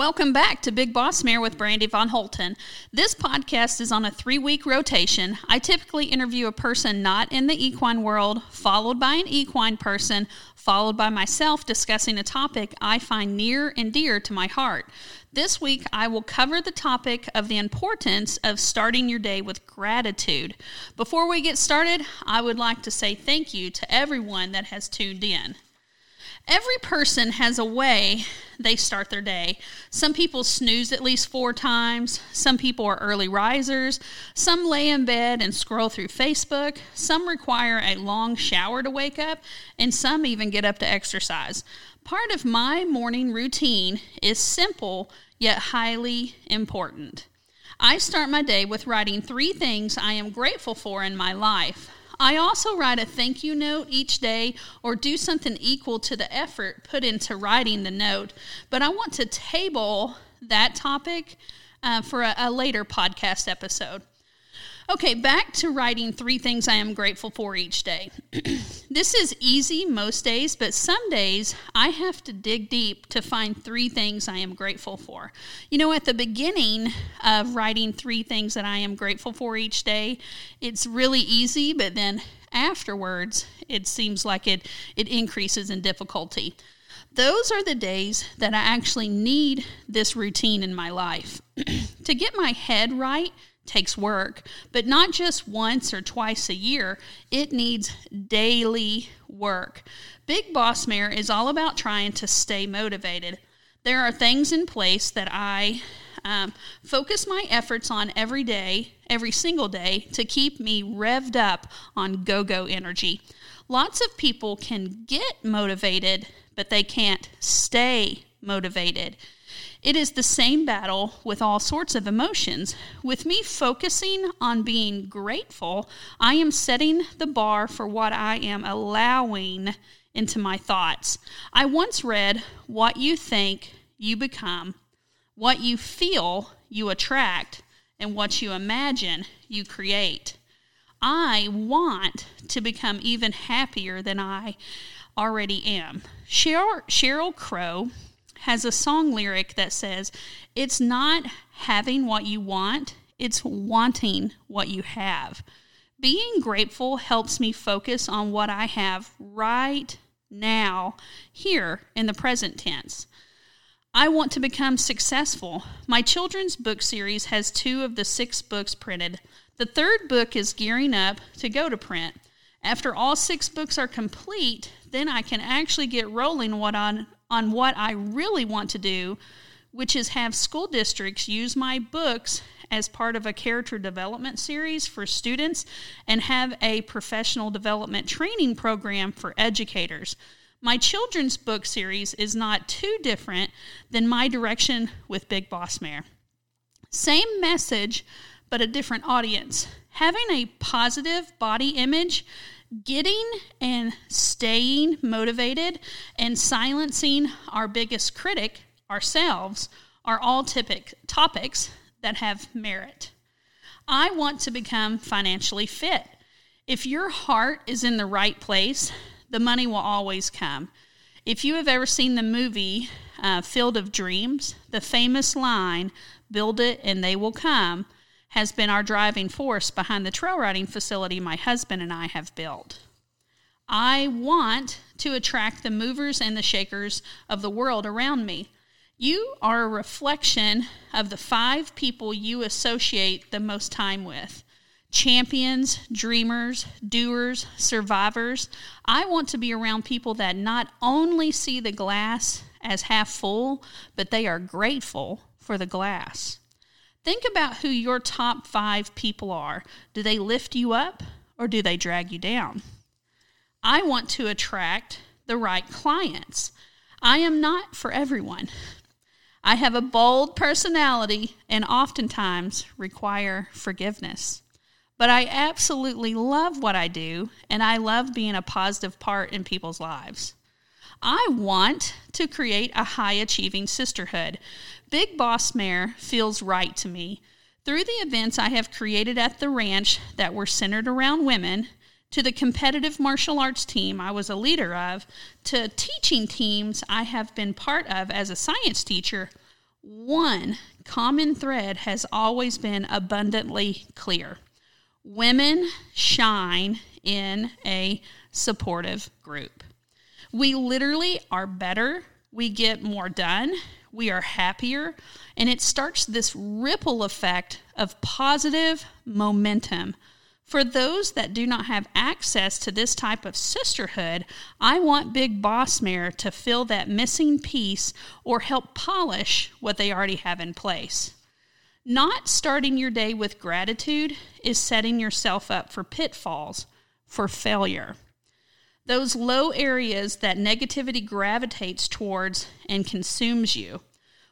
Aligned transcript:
Welcome 0.00 0.32
back 0.32 0.62
to 0.62 0.72
Big 0.72 0.94
Boss 0.94 1.22
Mare 1.22 1.42
with 1.42 1.58
Brandy 1.58 1.84
Von 1.84 2.08
Holten. 2.08 2.56
This 2.90 3.14
podcast 3.14 3.82
is 3.82 3.92
on 3.92 4.06
a 4.06 4.10
three 4.10 4.38
week 4.38 4.64
rotation. 4.64 5.36
I 5.46 5.58
typically 5.58 6.06
interview 6.06 6.46
a 6.46 6.52
person 6.52 7.02
not 7.02 7.30
in 7.30 7.48
the 7.48 7.66
equine 7.66 8.02
world, 8.02 8.42
followed 8.44 8.98
by 8.98 9.16
an 9.16 9.28
equine 9.28 9.76
person, 9.76 10.26
followed 10.54 10.96
by 10.96 11.10
myself 11.10 11.66
discussing 11.66 12.16
a 12.16 12.22
topic 12.22 12.74
I 12.80 12.98
find 12.98 13.36
near 13.36 13.74
and 13.76 13.92
dear 13.92 14.20
to 14.20 14.32
my 14.32 14.46
heart. 14.46 14.86
This 15.34 15.60
week, 15.60 15.84
I 15.92 16.08
will 16.08 16.22
cover 16.22 16.62
the 16.62 16.70
topic 16.70 17.28
of 17.34 17.48
the 17.48 17.58
importance 17.58 18.38
of 18.38 18.58
starting 18.58 19.06
your 19.06 19.18
day 19.18 19.42
with 19.42 19.66
gratitude. 19.66 20.54
Before 20.96 21.28
we 21.28 21.42
get 21.42 21.58
started, 21.58 22.06
I 22.24 22.40
would 22.40 22.58
like 22.58 22.80
to 22.84 22.90
say 22.90 23.14
thank 23.14 23.52
you 23.52 23.68
to 23.68 23.94
everyone 23.94 24.52
that 24.52 24.68
has 24.68 24.88
tuned 24.88 25.24
in. 25.24 25.56
Every 26.48 26.78
person 26.82 27.32
has 27.32 27.58
a 27.58 27.64
way 27.64 28.24
they 28.58 28.76
start 28.76 29.08
their 29.08 29.22
day. 29.22 29.58
Some 29.90 30.12
people 30.12 30.44
snooze 30.44 30.92
at 30.92 31.02
least 31.02 31.28
four 31.28 31.52
times. 31.52 32.20
Some 32.32 32.58
people 32.58 32.84
are 32.86 32.98
early 32.98 33.28
risers. 33.28 34.00
Some 34.34 34.66
lay 34.66 34.90
in 34.90 35.04
bed 35.04 35.40
and 35.40 35.54
scroll 35.54 35.88
through 35.88 36.08
Facebook. 36.08 36.78
Some 36.94 37.28
require 37.28 37.80
a 37.82 37.94
long 37.96 38.36
shower 38.36 38.82
to 38.82 38.90
wake 38.90 39.18
up. 39.18 39.38
And 39.78 39.94
some 39.94 40.26
even 40.26 40.50
get 40.50 40.64
up 40.64 40.78
to 40.80 40.88
exercise. 40.88 41.64
Part 42.04 42.30
of 42.32 42.44
my 42.44 42.84
morning 42.84 43.32
routine 43.32 44.00
is 44.22 44.38
simple 44.38 45.10
yet 45.38 45.58
highly 45.58 46.34
important. 46.46 47.26
I 47.78 47.96
start 47.96 48.28
my 48.28 48.42
day 48.42 48.66
with 48.66 48.86
writing 48.86 49.22
three 49.22 49.52
things 49.52 49.96
I 49.96 50.12
am 50.12 50.30
grateful 50.30 50.74
for 50.74 51.02
in 51.02 51.16
my 51.16 51.32
life. 51.32 51.90
I 52.20 52.36
also 52.36 52.76
write 52.76 52.98
a 52.98 53.06
thank 53.06 53.42
you 53.42 53.54
note 53.54 53.86
each 53.88 54.18
day 54.18 54.54
or 54.82 54.94
do 54.94 55.16
something 55.16 55.56
equal 55.58 55.98
to 56.00 56.16
the 56.16 56.32
effort 56.32 56.84
put 56.84 57.02
into 57.02 57.34
writing 57.34 57.82
the 57.82 57.90
note, 57.90 58.34
but 58.68 58.82
I 58.82 58.90
want 58.90 59.14
to 59.14 59.24
table 59.24 60.16
that 60.42 60.74
topic 60.74 61.36
uh, 61.82 62.02
for 62.02 62.20
a, 62.20 62.34
a 62.36 62.50
later 62.50 62.84
podcast 62.84 63.48
episode. 63.48 64.02
Okay, 64.90 65.14
back 65.14 65.52
to 65.52 65.70
writing 65.70 66.12
three 66.12 66.38
things 66.38 66.66
I 66.66 66.74
am 66.74 66.94
grateful 66.94 67.30
for 67.30 67.54
each 67.54 67.84
day. 67.84 68.10
this 68.90 69.14
is 69.14 69.36
easy 69.38 69.84
most 69.84 70.24
days, 70.24 70.56
but 70.56 70.74
some 70.74 71.10
days 71.10 71.54
I 71.76 71.90
have 71.90 72.24
to 72.24 72.32
dig 72.32 72.68
deep 72.68 73.06
to 73.10 73.22
find 73.22 73.56
three 73.56 73.88
things 73.88 74.26
I 74.26 74.38
am 74.38 74.52
grateful 74.52 74.96
for. 74.96 75.30
You 75.70 75.78
know, 75.78 75.92
at 75.92 76.06
the 76.06 76.12
beginning 76.12 76.88
of 77.24 77.54
writing 77.54 77.92
three 77.92 78.24
things 78.24 78.54
that 78.54 78.64
I 78.64 78.78
am 78.78 78.96
grateful 78.96 79.32
for 79.32 79.56
each 79.56 79.84
day, 79.84 80.18
it's 80.60 80.88
really 80.88 81.20
easy, 81.20 81.72
but 81.72 81.94
then 81.94 82.20
afterwards, 82.52 83.46
it 83.68 83.86
seems 83.86 84.24
like 84.24 84.48
it, 84.48 84.68
it 84.96 85.06
increases 85.06 85.70
in 85.70 85.82
difficulty. 85.82 86.56
Those 87.12 87.52
are 87.52 87.62
the 87.62 87.76
days 87.76 88.24
that 88.38 88.54
I 88.54 88.58
actually 88.58 89.08
need 89.08 89.64
this 89.88 90.16
routine 90.16 90.64
in 90.64 90.74
my 90.74 90.90
life. 90.90 91.40
to 92.04 92.14
get 92.14 92.34
my 92.36 92.50
head 92.50 92.92
right, 92.92 93.30
takes 93.66 93.96
work, 93.96 94.42
but 94.72 94.86
not 94.86 95.12
just 95.12 95.48
once 95.48 95.94
or 95.94 96.02
twice 96.02 96.48
a 96.48 96.54
year. 96.54 96.98
It 97.30 97.52
needs 97.52 97.94
daily 98.10 99.08
work. 99.28 99.82
Big 100.26 100.52
Boss 100.52 100.86
Mare 100.86 101.10
is 101.10 101.30
all 101.30 101.48
about 101.48 101.76
trying 101.76 102.12
to 102.12 102.26
stay 102.26 102.66
motivated. 102.66 103.38
There 103.82 104.00
are 104.00 104.12
things 104.12 104.52
in 104.52 104.66
place 104.66 105.10
that 105.10 105.28
I 105.30 105.82
um, 106.24 106.52
focus 106.84 107.26
my 107.26 107.44
efforts 107.48 107.90
on 107.90 108.12
every 108.14 108.44
day, 108.44 108.94
every 109.08 109.30
single 109.30 109.68
day, 109.68 110.06
to 110.12 110.24
keep 110.24 110.60
me 110.60 110.82
revved 110.82 111.36
up 111.36 111.66
on 111.96 112.24
go 112.24 112.44
go 112.44 112.66
energy. 112.66 113.22
Lots 113.68 114.00
of 114.04 114.16
people 114.16 114.56
can 114.56 115.04
get 115.06 115.44
motivated, 115.44 116.26
but 116.56 116.70
they 116.70 116.82
can't 116.82 117.30
stay 117.38 118.24
motivated. 118.42 119.16
It 119.82 119.96
is 119.96 120.12
the 120.12 120.22
same 120.22 120.64
battle 120.64 121.14
with 121.24 121.40
all 121.40 121.60
sorts 121.60 121.94
of 121.94 122.06
emotions. 122.06 122.74
With 123.02 123.24
me 123.24 123.42
focusing 123.42 124.30
on 124.40 124.62
being 124.62 125.06
grateful, 125.06 125.88
I 126.18 126.34
am 126.34 126.50
setting 126.50 127.02
the 127.18 127.26
bar 127.26 127.66
for 127.66 127.86
what 127.86 128.12
I 128.12 128.36
am 128.36 128.64
allowing 128.64 129.74
into 130.14 130.38
my 130.38 130.56
thoughts. 130.56 131.18
I 131.52 131.66
once 131.66 132.04
read, 132.04 132.42
What 132.66 132.96
you 132.96 133.16
think, 133.16 133.72
you 133.98 134.16
become. 134.16 134.74
What 135.34 135.60
you 135.60 135.76
feel, 135.76 136.52
you 136.68 136.90
attract. 136.90 137.62
And 137.98 138.14
what 138.14 138.40
you 138.40 138.52
imagine, 138.52 139.24
you 139.48 139.64
create. 139.64 140.36
I 141.02 141.48
want 141.50 142.26
to 142.48 142.60
become 142.60 142.98
even 143.02 143.32
happier 143.32 144.02
than 144.02 144.18
I 144.18 144.56
already 145.16 145.64
am. 145.66 146.02
Cheryl, 146.28 146.82
Sheryl 146.88 147.34
Crow 147.34 147.90
has 148.42 148.64
a 148.64 148.72
song 148.72 149.12
lyric 149.12 149.54
that 149.54 149.72
says, 149.72 150.10
It's 150.54 150.80
not 150.80 151.24
having 151.52 152.06
what 152.06 152.26
you 152.26 152.40
want, 152.40 152.96
it's 153.18 153.44
wanting 153.44 154.32
what 154.46 154.68
you 154.68 154.82
have. 154.82 155.42
Being 156.00 156.40
grateful 156.40 156.96
helps 156.96 157.38
me 157.38 157.52
focus 157.52 158.08
on 158.08 158.32
what 158.32 158.48
I 158.48 158.64
have 158.64 159.10
right 159.18 159.98
now, 160.30 160.96
here 161.30 161.82
in 161.94 162.06
the 162.06 162.14
present 162.14 162.58
tense. 162.58 163.06
I 163.92 164.08
want 164.08 164.30
to 164.32 164.40
become 164.40 164.76
successful. 164.76 165.64
My 165.86 166.00
children's 166.00 166.56
book 166.56 166.80
series 166.80 167.26
has 167.26 167.50
two 167.50 167.82
of 167.82 167.96
the 167.96 168.04
six 168.04 168.40
books 168.40 168.74
printed. 168.74 169.20
The 169.58 169.66
third 169.66 170.08
book 170.08 170.36
is 170.36 170.52
gearing 170.52 170.94
up 170.94 171.20
to 171.38 171.48
go 171.48 171.68
to 171.68 171.76
print. 171.76 172.14
After 172.62 172.94
all 172.94 173.16
six 173.16 173.48
books 173.48 173.76
are 173.78 173.88
complete, 173.88 174.72
then 174.90 175.08
I 175.08 175.22
can 175.22 175.40
actually 175.40 175.88
get 175.88 176.08
rolling 176.08 176.58
what 176.58 176.74
on 176.74 177.06
on 177.30 177.52
what 177.52 177.76
I 177.76 177.92
really 177.92 178.44
want 178.44 178.70
to 178.70 178.78
do, 178.78 179.18
which 179.72 179.94
is 179.94 180.08
have 180.08 180.34
school 180.34 180.66
districts 180.66 181.28
use 181.28 181.54
my 181.54 181.78
books 181.78 182.42
as 182.70 182.88
part 182.88 183.16
of 183.16 183.26
a 183.26 183.32
character 183.32 183.78
development 183.78 184.38
series 184.38 184.86
for 184.86 185.06
students 185.06 185.66
and 186.06 186.22
have 186.22 186.54
a 186.60 186.82
professional 186.82 187.50
development 187.50 188.08
training 188.08 188.56
program 188.56 189.12
for 189.12 189.34
educators. 189.36 190.16
My 190.60 190.76
children's 190.76 191.36
book 191.36 191.64
series 191.64 192.14
is 192.14 192.36
not 192.36 192.68
too 192.68 192.98
different 193.02 193.50
than 193.90 194.06
my 194.06 194.28
direction 194.28 194.90
with 195.08 195.28
Big 195.28 195.48
Boss 195.48 195.80
Mare. 195.80 196.04
Same 196.90 197.40
message, 197.40 198.04
but 198.50 198.60
a 198.60 198.66
different 198.66 199.04
audience. 199.06 199.68
Having 199.90 200.26
a 200.30 200.46
positive 200.58 201.32
body 201.38 201.70
image 201.70 202.26
getting 202.84 203.30
and 203.60 203.92
staying 204.08 204.98
motivated 205.02 205.80
and 206.16 206.38
silencing 206.38 207.28
our 207.48 207.68
biggest 207.68 208.14
critic, 208.14 208.60
ourselves, 208.90 209.68
are 210.04 210.20
all 210.20 210.44
typic 210.44 210.94
topics 211.06 211.70
that 212.02 212.16
have 212.16 212.54
merit. 212.54 213.10
I 213.86 214.10
want 214.10 214.40
to 214.40 214.50
become 214.50 214.98
financially 214.98 215.66
fit. 215.66 216.06
If 216.66 216.86
your 216.86 217.10
heart 217.10 217.60
is 217.66 217.82
in 217.82 217.96
the 217.96 218.06
right 218.06 218.38
place, 218.38 218.92
the 219.28 219.40
money 219.40 219.66
will 219.66 219.76
always 219.76 220.30
come. 220.30 220.68
If 221.26 221.44
you 221.44 221.54
have 221.54 221.68
ever 221.68 221.86
seen 221.86 222.14
the 222.14 222.22
movie 222.22 222.88
uh, 223.22 223.42
Field 223.42 223.76
of 223.76 223.92
Dreams, 223.92 224.54
the 224.70 224.80
famous 224.80 225.36
line, 225.36 225.92
build 226.30 226.60
it 226.60 226.80
and 226.82 227.02
they 227.02 227.16
will 227.16 227.32
come, 227.32 227.86
has 228.30 228.52
been 228.52 228.70
our 228.70 228.82
driving 228.82 229.28
force 229.28 229.70
behind 229.70 230.06
the 230.06 230.10
trail 230.10 230.38
riding 230.38 230.66
facility 230.66 231.20
my 231.20 231.36
husband 231.36 231.82
and 231.82 231.92
I 231.92 232.06
have 232.06 232.34
built. 232.34 232.80
I 233.68 234.08
want 234.08 234.80
to 234.98 235.14
attract 235.14 235.62
the 235.62 235.70
movers 235.70 236.20
and 236.20 236.36
the 236.36 236.42
shakers 236.42 237.02
of 237.28 237.42
the 237.42 237.50
world 237.50 237.86
around 237.86 238.26
me. 238.26 238.48
You 238.98 239.34
are 239.40 239.62
a 239.62 239.68
reflection 239.68 240.66
of 240.92 241.08
the 241.08 241.16
five 241.16 241.74
people 241.74 242.12
you 242.12 242.42
associate 242.42 243.30
the 243.30 243.40
most 243.40 243.72
time 243.72 244.04
with 244.04 244.44
champions, 244.90 245.86
dreamers, 245.92 246.66
doers, 246.86 247.46
survivors. 247.56 248.48
I 248.84 249.04
want 249.06 249.28
to 249.28 249.38
be 249.38 249.52
around 249.52 249.84
people 249.84 250.14
that 250.14 250.36
not 250.36 250.72
only 250.82 251.30
see 251.30 251.60
the 251.60 251.72
glass 251.72 252.42
as 252.60 252.82
half 252.82 253.08
full, 253.08 253.62
but 253.96 254.10
they 254.10 254.26
are 254.26 254.38
grateful 254.38 255.20
for 255.38 255.56
the 255.56 255.66
glass. 255.66 256.40
Think 257.02 257.24
about 257.30 257.58
who 257.58 257.68
your 257.68 257.98
top 257.98 258.46
five 258.46 258.94
people 258.94 259.30
are. 259.30 259.64
Do 259.94 260.02
they 260.02 260.18
lift 260.18 260.54
you 260.54 260.72
up 260.72 261.02
or 261.38 261.48
do 261.48 261.62
they 261.62 261.76
drag 261.76 262.12
you 262.12 262.18
down? 262.18 262.62
I 263.62 263.82
want 263.82 264.08
to 264.10 264.26
attract 264.26 265.00
the 265.26 265.36
right 265.36 265.66
clients. 265.68 266.52
I 267.02 267.18
am 267.18 267.40
not 267.40 267.74
for 267.74 267.90
everyone. 267.90 268.48
I 269.42 269.54
have 269.54 269.74
a 269.74 269.80
bold 269.80 270.36
personality 270.36 271.36
and 271.48 271.64
oftentimes 271.64 272.66
require 272.76 273.48
forgiveness. 273.52 274.42
But 274.98 275.08
I 275.08 275.24
absolutely 275.24 276.12
love 276.14 276.62
what 276.62 276.76
I 276.76 276.86
do, 276.88 277.30
and 277.48 277.62
I 277.62 277.78
love 277.78 278.12
being 278.12 278.34
a 278.34 278.42
positive 278.42 278.98
part 278.98 279.32
in 279.32 279.44
people's 279.44 279.80
lives. 279.80 280.34
I 281.02 281.28
want 281.30 281.94
to 282.12 282.28
create 282.28 282.72
a 282.74 282.84
high 282.84 283.14
achieving 283.14 283.66
sisterhood. 283.66 284.38
Big 284.90 285.16
Boss 285.16 285.54
Mare 285.54 285.94
feels 285.98 286.42
right 286.42 286.76
to 286.76 286.88
me. 286.88 287.22
Through 287.64 287.84
the 287.84 287.92
events 287.92 288.38
I 288.38 288.48
have 288.50 288.72
created 288.72 289.16
at 289.16 289.38
the 289.38 289.48
ranch 289.48 289.98
that 290.16 290.34
were 290.34 290.46
centered 290.46 290.88
around 290.88 291.24
women, 291.24 291.68
to 292.10 292.22
the 292.22 292.32
competitive 292.32 292.98
martial 292.98 293.38
arts 293.38 293.64
team 293.64 294.00
I 294.00 294.10
was 294.10 294.28
a 294.28 294.36
leader 294.36 294.74
of, 294.74 295.06
to 295.44 295.68
teaching 295.68 296.26
teams 296.26 296.82
I 296.88 297.04
have 297.04 297.34
been 297.34 297.54
part 297.54 297.86
of 297.86 298.10
as 298.10 298.30
a 298.30 298.36
science 298.36 298.82
teacher, 298.82 299.30
one 299.82 300.58
common 300.84 301.34
thread 301.34 301.78
has 301.78 302.04
always 302.12 302.58
been 302.58 302.84
abundantly 302.86 303.86
clear 303.94 304.38
women 305.02 305.68
shine 305.94 306.78
in 307.02 307.50
a 307.64 308.02
supportive 308.30 309.08
group. 309.22 309.64
We 310.32 310.54
literally 310.54 311.20
are 311.30 311.46
better, 311.46 312.04
we 312.30 312.48
get 312.48 312.82
more 312.82 313.08
done, 313.08 313.52
we 313.92 314.10
are 314.10 314.20
happier, 314.20 314.94
and 315.36 315.48
it 315.48 315.60
starts 315.60 316.04
this 316.04 316.36
ripple 316.36 317.02
effect 317.02 317.60
of 317.76 318.00
positive 318.00 318.84
momentum. 319.04 319.96
For 320.44 320.64
those 320.64 321.12
that 321.12 321.34
do 321.34 321.46
not 321.46 321.66
have 321.66 321.88
access 321.94 322.58
to 322.60 322.72
this 322.72 322.94
type 322.94 323.24
of 323.24 323.36
sisterhood, 323.36 324.24
I 324.60 324.80
want 324.80 325.12
Big 325.12 325.40
Boss 325.40 325.80
Mare 325.80 326.10
to 326.12 326.30
fill 326.30 326.64
that 326.66 326.88
missing 326.88 327.38
piece 327.38 327.92
or 328.24 328.40
help 328.40 328.74
polish 328.74 329.52
what 329.60 329.76
they 329.76 329.92
already 329.92 330.16
have 330.16 330.40
in 330.40 330.54
place. 330.54 331.14
Not 331.84 332.28
starting 332.28 332.76
your 332.76 332.90
day 332.90 333.14
with 333.14 333.38
gratitude 333.38 334.16
is 334.44 334.58
setting 334.58 335.00
yourself 335.00 335.50
up 335.50 335.72
for 335.72 335.82
pitfalls, 335.82 336.66
for 337.06 337.26
failure. 337.26 337.96
Those 338.90 339.14
low 339.14 339.50
areas 339.50 340.16
that 340.16 340.36
negativity 340.36 341.06
gravitates 341.06 341.86
towards 341.86 342.48
and 342.68 342.84
consumes 342.84 343.54
you. 343.54 343.82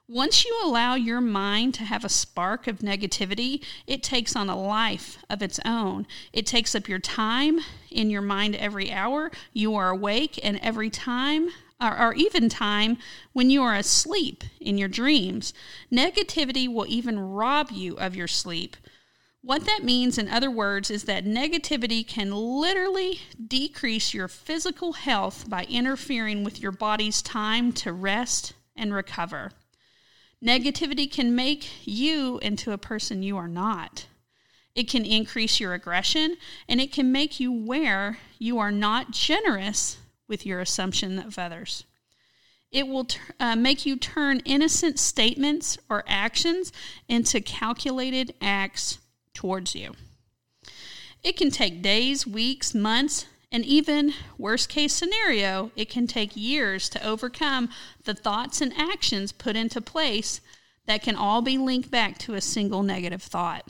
Once 0.08 0.44
you 0.44 0.60
allow 0.64 0.96
your 0.96 1.20
mind 1.20 1.74
to 1.74 1.84
have 1.84 2.04
a 2.04 2.08
spark 2.08 2.66
of 2.66 2.80
negativity, 2.80 3.62
it 3.86 4.02
takes 4.02 4.34
on 4.34 4.48
a 4.48 4.60
life 4.60 5.18
of 5.30 5.42
its 5.42 5.60
own. 5.64 6.08
It 6.32 6.44
takes 6.44 6.74
up 6.74 6.88
your 6.88 6.98
time 6.98 7.60
in 7.88 8.10
your 8.10 8.20
mind 8.20 8.56
every 8.56 8.90
hour. 8.90 9.30
You 9.52 9.76
are 9.76 9.90
awake, 9.90 10.40
and 10.42 10.58
every 10.60 10.90
time 10.90 11.50
or, 11.80 11.96
or 11.96 12.14
even 12.14 12.48
time 12.48 12.98
when 13.32 13.50
you 13.50 13.62
are 13.62 13.76
asleep 13.76 14.42
in 14.60 14.76
your 14.76 14.88
dreams. 14.88 15.54
Negativity 15.92 16.66
will 16.66 16.86
even 16.88 17.20
rob 17.20 17.70
you 17.70 17.96
of 17.96 18.16
your 18.16 18.26
sleep. 18.26 18.76
What 19.48 19.64
that 19.64 19.80
means, 19.82 20.18
in 20.18 20.28
other 20.28 20.50
words, 20.50 20.90
is 20.90 21.04
that 21.04 21.24
negativity 21.24 22.06
can 22.06 22.32
literally 22.32 23.20
decrease 23.46 24.12
your 24.12 24.28
physical 24.28 24.92
health 24.92 25.48
by 25.48 25.64
interfering 25.70 26.44
with 26.44 26.60
your 26.60 26.70
body's 26.70 27.22
time 27.22 27.72
to 27.72 27.94
rest 27.94 28.52
and 28.76 28.92
recover. 28.92 29.52
Negativity 30.44 31.10
can 31.10 31.34
make 31.34 31.66
you 31.86 32.38
into 32.40 32.72
a 32.72 32.76
person 32.76 33.22
you 33.22 33.38
are 33.38 33.48
not. 33.48 34.04
It 34.74 34.86
can 34.90 35.06
increase 35.06 35.58
your 35.58 35.72
aggression 35.72 36.36
and 36.68 36.78
it 36.78 36.92
can 36.92 37.10
make 37.10 37.40
you 37.40 37.50
where 37.50 38.18
you 38.38 38.58
are 38.58 38.70
not 38.70 39.12
generous 39.12 39.96
with 40.28 40.44
your 40.44 40.60
assumption 40.60 41.18
of 41.18 41.38
others. 41.38 41.84
It 42.70 42.86
will 42.86 43.06
t- 43.06 43.18
uh, 43.40 43.56
make 43.56 43.86
you 43.86 43.96
turn 43.96 44.40
innocent 44.40 44.98
statements 44.98 45.78
or 45.88 46.04
actions 46.06 46.70
into 47.08 47.40
calculated 47.40 48.34
acts 48.42 48.98
towards 49.38 49.72
you. 49.72 49.94
It 51.22 51.36
can 51.36 51.52
take 51.52 51.80
days, 51.80 52.26
weeks, 52.26 52.74
months, 52.74 53.26
and 53.52 53.64
even 53.64 54.12
worst 54.36 54.68
case 54.68 54.92
scenario, 54.92 55.70
it 55.76 55.88
can 55.88 56.08
take 56.08 56.36
years 56.36 56.88
to 56.88 57.06
overcome 57.06 57.68
the 58.02 58.14
thoughts 58.14 58.60
and 58.60 58.72
actions 58.76 59.30
put 59.30 59.54
into 59.54 59.80
place 59.80 60.40
that 60.86 61.04
can 61.04 61.14
all 61.14 61.40
be 61.40 61.56
linked 61.56 61.88
back 61.88 62.18
to 62.18 62.34
a 62.34 62.40
single 62.40 62.82
negative 62.82 63.22
thought. 63.22 63.64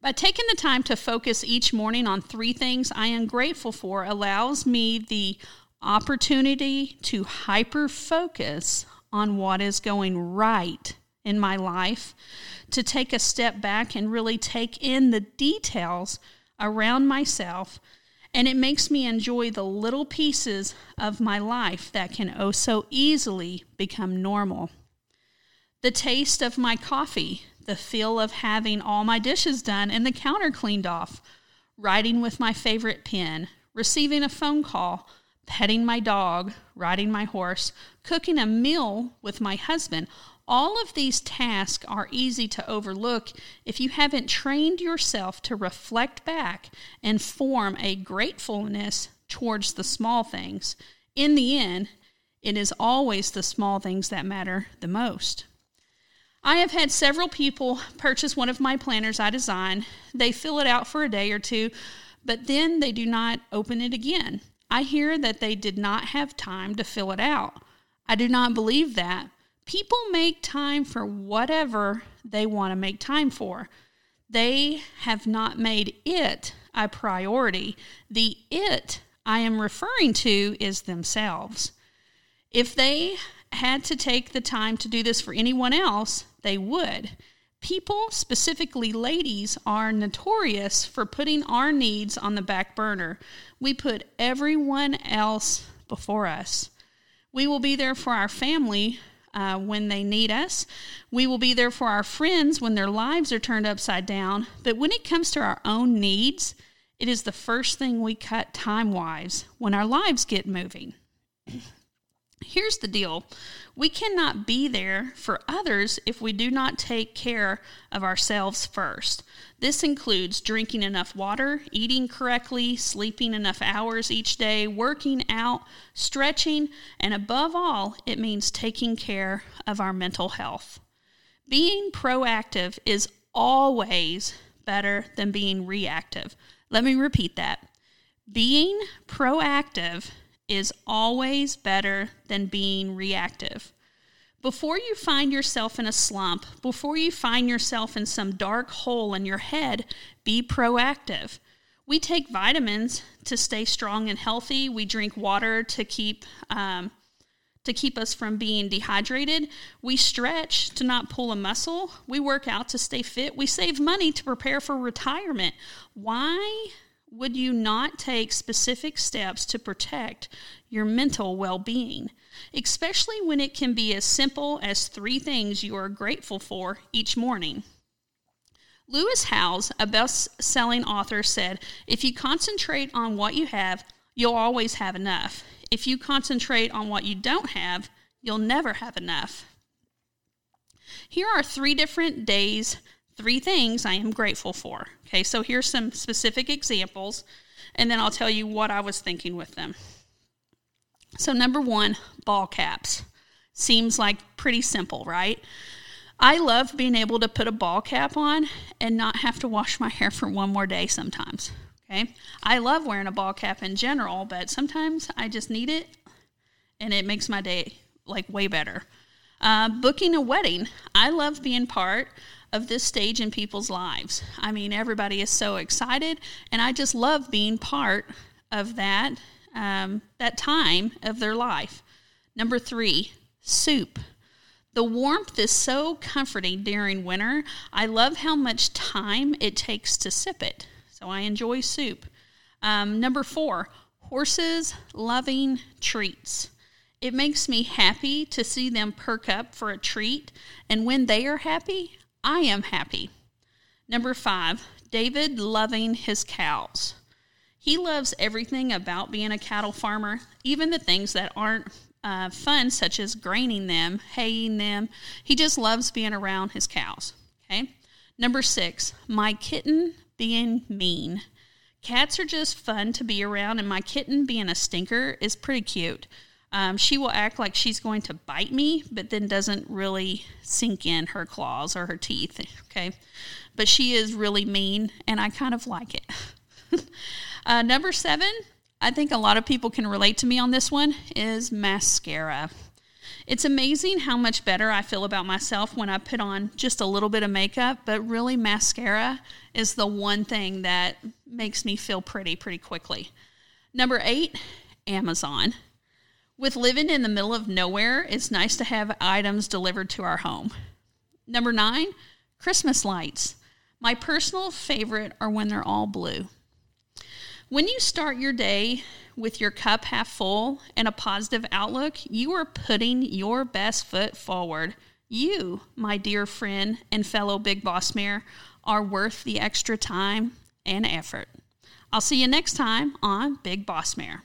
By 0.00 0.12
taking 0.12 0.44
the 0.48 0.56
time 0.56 0.84
to 0.84 0.94
focus 0.94 1.42
each 1.42 1.72
morning 1.72 2.06
on 2.06 2.22
three 2.22 2.52
things 2.52 2.92
I 2.94 3.08
am 3.08 3.26
grateful 3.26 3.72
for 3.72 4.04
allows 4.04 4.64
me 4.64 5.00
the 5.00 5.38
opportunity 5.82 6.98
to 7.02 7.24
hyper 7.24 7.88
focus 7.88 8.86
on 9.12 9.38
what 9.38 9.60
is 9.60 9.80
going 9.80 10.16
right 10.18 10.94
in 11.24 11.38
my 11.38 11.56
life, 11.56 12.14
to 12.70 12.82
take 12.82 13.12
a 13.12 13.18
step 13.18 13.60
back 13.60 13.94
and 13.94 14.12
really 14.12 14.38
take 14.38 14.82
in 14.82 15.10
the 15.10 15.20
details 15.20 16.18
around 16.60 17.06
myself. 17.06 17.80
And 18.32 18.48
it 18.48 18.56
makes 18.56 18.90
me 18.90 19.06
enjoy 19.06 19.50
the 19.50 19.64
little 19.64 20.04
pieces 20.04 20.74
of 20.98 21.20
my 21.20 21.38
life 21.38 21.92
that 21.92 22.12
can 22.12 22.34
oh 22.36 22.50
so 22.50 22.86
easily 22.90 23.64
become 23.76 24.20
normal. 24.20 24.70
The 25.82 25.90
taste 25.90 26.42
of 26.42 26.58
my 26.58 26.76
coffee 26.76 27.42
the 27.66 27.76
feel 27.76 28.20
of 28.20 28.32
having 28.32 28.80
all 28.80 29.04
my 29.04 29.18
dishes 29.18 29.62
done 29.62 29.90
and 29.90 30.06
the 30.06 30.12
counter 30.12 30.50
cleaned 30.50 30.86
off, 30.86 31.20
writing 31.76 32.20
with 32.20 32.40
my 32.40 32.52
favorite 32.52 33.04
pen, 33.04 33.48
receiving 33.72 34.22
a 34.22 34.28
phone 34.28 34.62
call, 34.62 35.08
petting 35.46 35.84
my 35.84 36.00
dog, 36.00 36.52
riding 36.74 37.10
my 37.10 37.24
horse, 37.24 37.72
cooking 38.02 38.38
a 38.38 38.46
meal 38.46 39.12
with 39.22 39.40
my 39.40 39.56
husband. 39.56 40.06
All 40.46 40.80
of 40.82 40.92
these 40.92 41.20
tasks 41.20 41.86
are 41.88 42.08
easy 42.10 42.46
to 42.48 42.68
overlook 42.68 43.30
if 43.64 43.80
you 43.80 43.88
haven't 43.88 44.28
trained 44.28 44.80
yourself 44.80 45.40
to 45.42 45.56
reflect 45.56 46.24
back 46.24 46.68
and 47.02 47.22
form 47.22 47.76
a 47.80 47.96
gratefulness 47.96 49.08
towards 49.28 49.72
the 49.72 49.84
small 49.84 50.22
things. 50.22 50.76
In 51.16 51.34
the 51.34 51.58
end, 51.58 51.88
it 52.42 52.58
is 52.58 52.74
always 52.78 53.30
the 53.30 53.42
small 53.42 53.78
things 53.80 54.10
that 54.10 54.26
matter 54.26 54.66
the 54.80 54.88
most. 54.88 55.46
I 56.42 56.56
have 56.56 56.72
had 56.72 56.92
several 56.92 57.28
people 57.28 57.80
purchase 57.96 58.36
one 58.36 58.50
of 58.50 58.60
my 58.60 58.76
planners 58.76 59.18
I 59.18 59.30
design. 59.30 59.86
They 60.12 60.30
fill 60.30 60.58
it 60.58 60.66
out 60.66 60.86
for 60.86 61.02
a 61.02 61.08
day 61.08 61.32
or 61.32 61.38
two, 61.38 61.70
but 62.22 62.46
then 62.46 62.80
they 62.80 62.92
do 62.92 63.06
not 63.06 63.40
open 63.50 63.80
it 63.80 63.94
again. 63.94 64.42
I 64.70 64.82
hear 64.82 65.16
that 65.16 65.40
they 65.40 65.54
did 65.54 65.78
not 65.78 66.06
have 66.06 66.36
time 66.36 66.74
to 66.74 66.84
fill 66.84 67.12
it 67.12 67.20
out. 67.20 67.62
I 68.06 68.14
do 68.14 68.28
not 68.28 68.52
believe 68.52 68.94
that. 68.94 69.30
People 69.66 69.98
make 70.10 70.42
time 70.42 70.84
for 70.84 71.06
whatever 71.06 72.02
they 72.24 72.46
want 72.46 72.72
to 72.72 72.76
make 72.76 73.00
time 73.00 73.30
for. 73.30 73.68
They 74.28 74.82
have 75.00 75.26
not 75.26 75.58
made 75.58 75.96
it 76.04 76.54
a 76.74 76.88
priority. 76.88 77.76
The 78.10 78.36
it 78.50 79.00
I 79.24 79.38
am 79.38 79.60
referring 79.60 80.12
to 80.14 80.56
is 80.60 80.82
themselves. 80.82 81.72
If 82.50 82.74
they 82.74 83.16
had 83.52 83.84
to 83.84 83.96
take 83.96 84.32
the 84.32 84.40
time 84.40 84.76
to 84.78 84.88
do 84.88 85.02
this 85.02 85.20
for 85.20 85.32
anyone 85.32 85.72
else, 85.72 86.24
they 86.42 86.58
would. 86.58 87.10
People, 87.60 88.10
specifically 88.10 88.92
ladies, 88.92 89.56
are 89.64 89.90
notorious 89.90 90.84
for 90.84 91.06
putting 91.06 91.42
our 91.44 91.72
needs 91.72 92.18
on 92.18 92.34
the 92.34 92.42
back 92.42 92.76
burner. 92.76 93.18
We 93.58 93.72
put 93.72 94.04
everyone 94.18 94.96
else 95.06 95.66
before 95.88 96.26
us. 96.26 96.70
We 97.32 97.46
will 97.46 97.60
be 97.60 97.74
there 97.76 97.94
for 97.94 98.12
our 98.12 98.28
family 98.28 99.00
uh, 99.34 99.58
when 99.58 99.88
they 99.88 100.02
need 100.02 100.30
us. 100.30 100.66
We 101.10 101.26
will 101.26 101.38
be 101.38 101.52
there 101.52 101.70
for 101.70 101.88
our 101.88 102.02
friends 102.02 102.60
when 102.60 102.74
their 102.74 102.88
lives 102.88 103.32
are 103.32 103.38
turned 103.38 103.66
upside 103.66 104.06
down. 104.06 104.46
But 104.62 104.76
when 104.76 104.92
it 104.92 105.04
comes 105.04 105.30
to 105.32 105.40
our 105.40 105.60
own 105.64 106.00
needs, 106.00 106.54
it 106.98 107.08
is 107.08 107.22
the 107.22 107.32
first 107.32 107.78
thing 107.78 108.00
we 108.00 108.14
cut 108.14 108.54
time 108.54 108.92
wise 108.92 109.44
when 109.58 109.74
our 109.74 109.84
lives 109.84 110.24
get 110.24 110.46
moving. 110.46 110.94
Here's 112.44 112.78
the 112.78 112.88
deal 112.88 113.24
we 113.76 113.88
cannot 113.88 114.46
be 114.46 114.68
there 114.68 115.12
for 115.16 115.40
others 115.48 115.98
if 116.06 116.20
we 116.20 116.32
do 116.32 116.50
not 116.50 116.78
take 116.78 117.14
care 117.14 117.60
of 117.90 118.04
ourselves 118.04 118.66
first. 118.66 119.24
This 119.58 119.82
includes 119.82 120.40
drinking 120.40 120.82
enough 120.82 121.16
water, 121.16 121.62
eating 121.72 122.06
correctly, 122.06 122.76
sleeping 122.76 123.34
enough 123.34 123.60
hours 123.60 124.10
each 124.10 124.36
day, 124.36 124.66
working 124.68 125.24
out, 125.28 125.62
stretching, 125.94 126.68
and 127.00 127.12
above 127.12 127.56
all, 127.56 127.96
it 128.06 128.18
means 128.18 128.50
taking 128.50 128.94
care 128.94 129.42
of 129.66 129.80
our 129.80 129.92
mental 129.92 130.30
health. 130.30 130.78
Being 131.48 131.90
proactive 131.90 132.78
is 132.86 133.08
always 133.34 134.34
better 134.64 135.06
than 135.16 135.30
being 135.30 135.66
reactive. 135.66 136.36
Let 136.70 136.84
me 136.84 136.94
repeat 136.94 137.36
that. 137.36 137.68
Being 138.30 138.80
proactive 139.06 140.10
is 140.48 140.72
always 140.86 141.56
better 141.56 142.10
than 142.28 142.46
being 142.46 142.94
reactive. 142.94 143.72
Before 144.42 144.76
you 144.76 144.94
find 144.94 145.32
yourself 145.32 145.78
in 145.78 145.86
a 145.86 145.92
slump, 145.92 146.44
before 146.60 146.98
you 146.98 147.10
find 147.10 147.48
yourself 147.48 147.96
in 147.96 148.04
some 148.04 148.34
dark 148.34 148.70
hole 148.70 149.14
in 149.14 149.24
your 149.24 149.38
head, 149.38 149.86
be 150.22 150.42
proactive. 150.42 151.38
We 151.86 151.98
take 151.98 152.28
vitamins 152.28 153.02
to 153.24 153.38
stay 153.38 153.64
strong 153.64 154.10
and 154.10 154.18
healthy. 154.18 154.68
We 154.68 154.84
drink 154.84 155.16
water 155.16 155.62
to 155.62 155.84
keep 155.84 156.24
um, 156.50 156.90
to 157.64 157.72
keep 157.72 157.96
us 157.96 158.12
from 158.12 158.36
being 158.36 158.68
dehydrated. 158.68 159.48
We 159.80 159.96
stretch 159.96 160.70
to 160.74 160.84
not 160.84 161.08
pull 161.08 161.32
a 161.32 161.36
muscle. 161.36 161.92
We 162.06 162.20
work 162.20 162.46
out 162.46 162.68
to 162.68 162.78
stay 162.78 163.00
fit. 163.00 163.36
We 163.36 163.46
save 163.46 163.80
money 163.80 164.12
to 164.12 164.24
prepare 164.24 164.60
for 164.60 164.76
retirement. 164.76 165.54
Why 165.94 166.68
would 167.16 167.36
you 167.36 167.52
not 167.52 167.96
take 167.96 168.32
specific 168.32 168.98
steps 168.98 169.46
to 169.46 169.58
protect 169.58 170.28
your 170.68 170.84
mental 170.84 171.36
well 171.36 171.58
being, 171.58 172.10
especially 172.52 173.20
when 173.22 173.38
it 173.38 173.54
can 173.54 173.72
be 173.72 173.94
as 173.94 174.04
simple 174.04 174.58
as 174.62 174.88
three 174.88 175.20
things 175.20 175.62
you 175.62 175.76
are 175.76 175.88
grateful 175.88 176.40
for 176.40 176.78
each 176.92 177.16
morning? 177.16 177.62
Lewis 178.88 179.24
Howes, 179.24 179.70
a 179.78 179.86
best 179.86 180.42
selling 180.42 180.84
author, 180.84 181.22
said 181.22 181.60
if 181.86 182.02
you 182.02 182.12
concentrate 182.12 182.90
on 182.92 183.16
what 183.16 183.34
you 183.34 183.46
have, 183.46 183.84
you'll 184.14 184.34
always 184.34 184.74
have 184.74 184.96
enough. 184.96 185.44
If 185.70 185.86
you 185.86 185.96
concentrate 185.96 186.72
on 186.72 186.88
what 186.88 187.04
you 187.04 187.14
don't 187.14 187.50
have, 187.50 187.90
you'll 188.22 188.38
never 188.38 188.74
have 188.74 188.96
enough. 188.96 189.44
Here 191.08 191.28
are 191.34 191.42
three 191.42 191.74
different 191.74 192.26
days, 192.26 192.76
three 193.16 193.40
things 193.40 193.84
I 193.84 193.94
am 193.94 194.10
grateful 194.10 194.52
for. 194.52 194.86
Okay, 195.06 195.22
so 195.22 195.42
here's 195.42 195.68
some 195.68 195.92
specific 195.92 196.50
examples, 196.50 197.24
and 197.74 197.90
then 197.90 198.00
I'll 198.00 198.10
tell 198.10 198.30
you 198.30 198.46
what 198.46 198.70
I 198.70 198.80
was 198.80 199.00
thinking 199.00 199.36
with 199.36 199.54
them. 199.54 199.74
So, 201.16 201.32
number 201.32 201.60
one, 201.60 201.96
ball 202.24 202.46
caps. 202.46 203.02
Seems 203.52 203.98
like 203.98 204.18
pretty 204.36 204.62
simple, 204.62 205.04
right? 205.06 205.38
I 206.18 206.38
love 206.38 206.76
being 206.76 206.94
able 206.94 207.20
to 207.20 207.28
put 207.28 207.48
a 207.48 207.52
ball 207.52 207.80
cap 207.80 208.16
on 208.16 208.46
and 208.80 208.96
not 208.96 209.16
have 209.16 209.38
to 209.40 209.48
wash 209.48 209.78
my 209.78 209.88
hair 209.90 210.10
for 210.10 210.28
one 210.28 210.50
more 210.50 210.66
day 210.66 210.86
sometimes. 210.86 211.52
Okay. 211.90 212.14
I 212.42 212.58
love 212.58 212.86
wearing 212.86 213.06
a 213.06 213.12
ball 213.12 213.34
cap 213.34 213.62
in 213.62 213.76
general, 213.76 214.24
but 214.24 214.50
sometimes 214.50 215.10
I 215.16 215.28
just 215.28 215.50
need 215.50 215.68
it 215.68 215.86
and 216.80 216.94
it 216.94 217.04
makes 217.04 217.28
my 217.28 217.40
day 217.40 217.74
like 218.06 218.24
way 218.28 218.46
better. 218.46 218.84
Uh, 219.40 219.68
booking 219.68 220.14
a 220.14 220.20
wedding. 220.20 220.68
I 220.94 221.10
love 221.10 221.42
being 221.42 221.66
part 221.66 222.08
of 222.54 222.68
this 222.68 222.84
stage 222.84 223.20
in 223.20 223.32
people's 223.32 223.68
lives. 223.68 224.22
I 224.38 224.52
mean, 224.52 224.72
everybody 224.72 225.20
is 225.20 225.28
so 225.28 225.56
excited, 225.56 226.20
and 226.52 226.62
I 226.62 226.70
just 226.70 226.94
love 226.94 227.30
being 227.30 227.58
part 227.58 228.06
of 228.50 228.76
that 228.76 229.16
um, 229.54 230.02
that 230.18 230.38
time 230.38 230.92
of 231.02 231.18
their 231.18 231.34
life. 231.34 231.82
Number 232.34 232.58
three, 232.58 233.12
soup. 233.40 233.98
The 234.72 234.84
warmth 234.84 235.38
is 235.38 235.50
so 235.50 235.96
comforting 235.96 236.62
during 236.62 237.04
winter. 237.04 237.44
I 237.72 237.86
love 237.86 238.18
how 238.18 238.34
much 238.34 238.72
time 238.72 239.34
it 239.40 239.56
takes 239.56 239.96
to 239.98 240.10
sip 240.10 240.42
it. 240.42 240.66
So 240.90 241.08
I 241.08 241.20
enjoy 241.20 241.60
soup. 241.60 242.06
Um, 242.62 242.98
number 242.98 243.22
four, 243.22 243.68
horses 244.00 244.74
loving 244.92 245.60
treats. 245.80 246.50
It 247.00 247.14
makes 247.14 247.48
me 247.48 247.62
happy 247.62 248.24
to 248.26 248.42
see 248.42 248.70
them 248.70 248.90
perk 248.90 249.28
up 249.28 249.54
for 249.54 249.70
a 249.70 249.78
treat. 249.78 250.32
And 250.68 250.84
when 250.84 251.06
they 251.06 251.26
are 251.26 251.38
happy, 251.38 251.98
I 252.24 252.40
am 252.40 252.62
happy. 252.62 253.10
Number 253.86 254.14
five, 254.14 254.66
David 254.90 255.38
loving 255.38 255.94
his 255.94 256.24
cows. 256.24 256.94
He 257.58 257.76
loves 257.76 258.14
everything 258.18 258.72
about 258.72 259.12
being 259.12 259.30
a 259.30 259.38
cattle 259.38 259.72
farmer, 259.72 260.20
even 260.42 260.70
the 260.70 260.78
things 260.78 261.12
that 261.12 261.32
aren't 261.36 261.68
uh, 262.02 262.30
fun, 262.30 262.70
such 262.70 262.98
as 262.98 263.14
graining 263.14 263.66
them, 263.66 264.00
haying 264.14 264.56
them. 264.56 264.88
He 265.22 265.34
just 265.34 265.58
loves 265.58 265.90
being 265.90 266.14
around 266.14 266.52
his 266.52 266.66
cows. 266.66 267.12
Okay. 267.44 267.70
Number 268.18 268.42
six, 268.42 268.94
my 269.06 269.34
kitten 269.34 269.94
being 270.16 270.62
mean. 270.68 271.22
Cats 271.82 272.18
are 272.18 272.24
just 272.24 272.58
fun 272.58 272.94
to 272.94 273.04
be 273.04 273.22
around, 273.22 273.58
and 273.58 273.68
my 273.68 273.82
kitten 273.82 274.24
being 274.24 274.48
a 274.48 274.54
stinker 274.54 275.18
is 275.20 275.36
pretty 275.36 275.60
cute. 275.60 276.06
Um, 276.54 276.76
she 276.76 276.96
will 276.96 277.10
act 277.10 277.40
like 277.40 277.56
she's 277.56 277.80
going 277.80 278.00
to 278.02 278.14
bite 278.14 278.52
me, 278.52 278.84
but 278.92 279.10
then 279.10 279.26
doesn't 279.26 279.68
really 279.68 280.24
sink 280.40 280.86
in 280.86 281.06
her 281.08 281.26
claws 281.26 281.74
or 281.74 281.86
her 281.86 281.96
teeth. 281.96 282.40
Okay. 282.70 282.92
But 283.56 283.66
she 283.66 283.94
is 283.94 284.14
really 284.14 284.44
mean, 284.44 284.92
and 285.08 285.20
I 285.20 285.30
kind 285.30 285.52
of 285.52 285.66
like 285.66 285.96
it. 285.96 286.06
uh, 287.46 287.62
number 287.62 287.90
seven, 287.90 288.30
I 288.80 288.92
think 288.92 289.10
a 289.10 289.18
lot 289.18 289.36
of 289.36 289.44
people 289.44 289.68
can 289.68 289.84
relate 289.84 290.16
to 290.18 290.26
me 290.26 290.38
on 290.38 290.52
this 290.52 290.70
one 290.70 290.94
is 291.16 291.50
mascara. 291.50 292.50
It's 293.26 293.44
amazing 293.44 294.00
how 294.00 294.16
much 294.16 294.44
better 294.44 294.70
I 294.70 294.82
feel 294.82 295.04
about 295.04 295.26
myself 295.26 295.76
when 295.76 295.90
I 295.90 295.98
put 295.98 296.20
on 296.20 296.52
just 296.54 296.80
a 296.80 296.86
little 296.86 297.08
bit 297.08 297.24
of 297.24 297.30
makeup, 297.30 297.78
but 297.84 298.06
really, 298.06 298.36
mascara 298.36 299.20
is 299.54 299.74
the 299.74 299.88
one 299.88 300.24
thing 300.24 300.62
that 300.62 300.98
makes 301.26 301.64
me 301.64 301.74
feel 301.74 302.00
pretty 302.00 302.36
pretty 302.36 302.58
quickly. 302.58 303.10
Number 303.72 304.00
eight, 304.04 304.38
Amazon. 304.86 305.54
With 306.36 306.56
living 306.56 306.90
in 306.90 307.02
the 307.02 307.08
middle 307.08 307.32
of 307.32 307.46
nowhere, 307.46 308.04
it's 308.08 308.30
nice 308.30 308.56
to 308.56 308.64
have 308.64 308.96
items 309.00 309.46
delivered 309.46 309.88
to 309.90 310.02
our 310.02 310.16
home. 310.18 310.50
Number 311.26 311.52
nine, 311.52 311.86
Christmas 312.38 312.84
lights. 312.84 313.36
My 313.78 313.94
personal 313.94 314.50
favorite 314.50 315.12
are 315.20 315.30
when 315.30 315.48
they're 315.48 315.66
all 315.66 315.86
blue. 315.86 316.26
When 317.48 317.68
you 317.68 317.78
start 317.78 318.16
your 318.16 318.32
day 318.32 318.82
with 319.16 319.40
your 319.40 319.52
cup 319.52 319.84
half 319.84 320.08
full 320.08 320.60
and 320.76 320.88
a 320.88 320.92
positive 320.92 321.46
outlook, 321.52 321.98
you 322.10 322.32
are 322.32 322.44
putting 322.44 323.02
your 323.02 323.44
best 323.44 323.86
foot 323.86 324.16
forward. 324.16 324.74
You, 325.08 325.60
my 325.76 325.98
dear 325.98 326.26
friend 326.26 326.78
and 326.90 327.06
fellow 327.06 327.38
Big 327.38 327.62
Boss 327.62 327.94
Mare, 327.94 328.24
are 328.64 328.82
worth 328.82 329.22
the 329.22 329.38
extra 329.38 329.76
time 329.76 330.32
and 330.66 330.84
effort. 330.84 331.28
I'll 331.92 332.00
see 332.00 332.20
you 332.20 332.26
next 332.26 332.54
time 332.54 332.96
on 333.02 333.38
Big 333.44 333.64
Boss 333.66 333.96
Mare. 333.96 334.24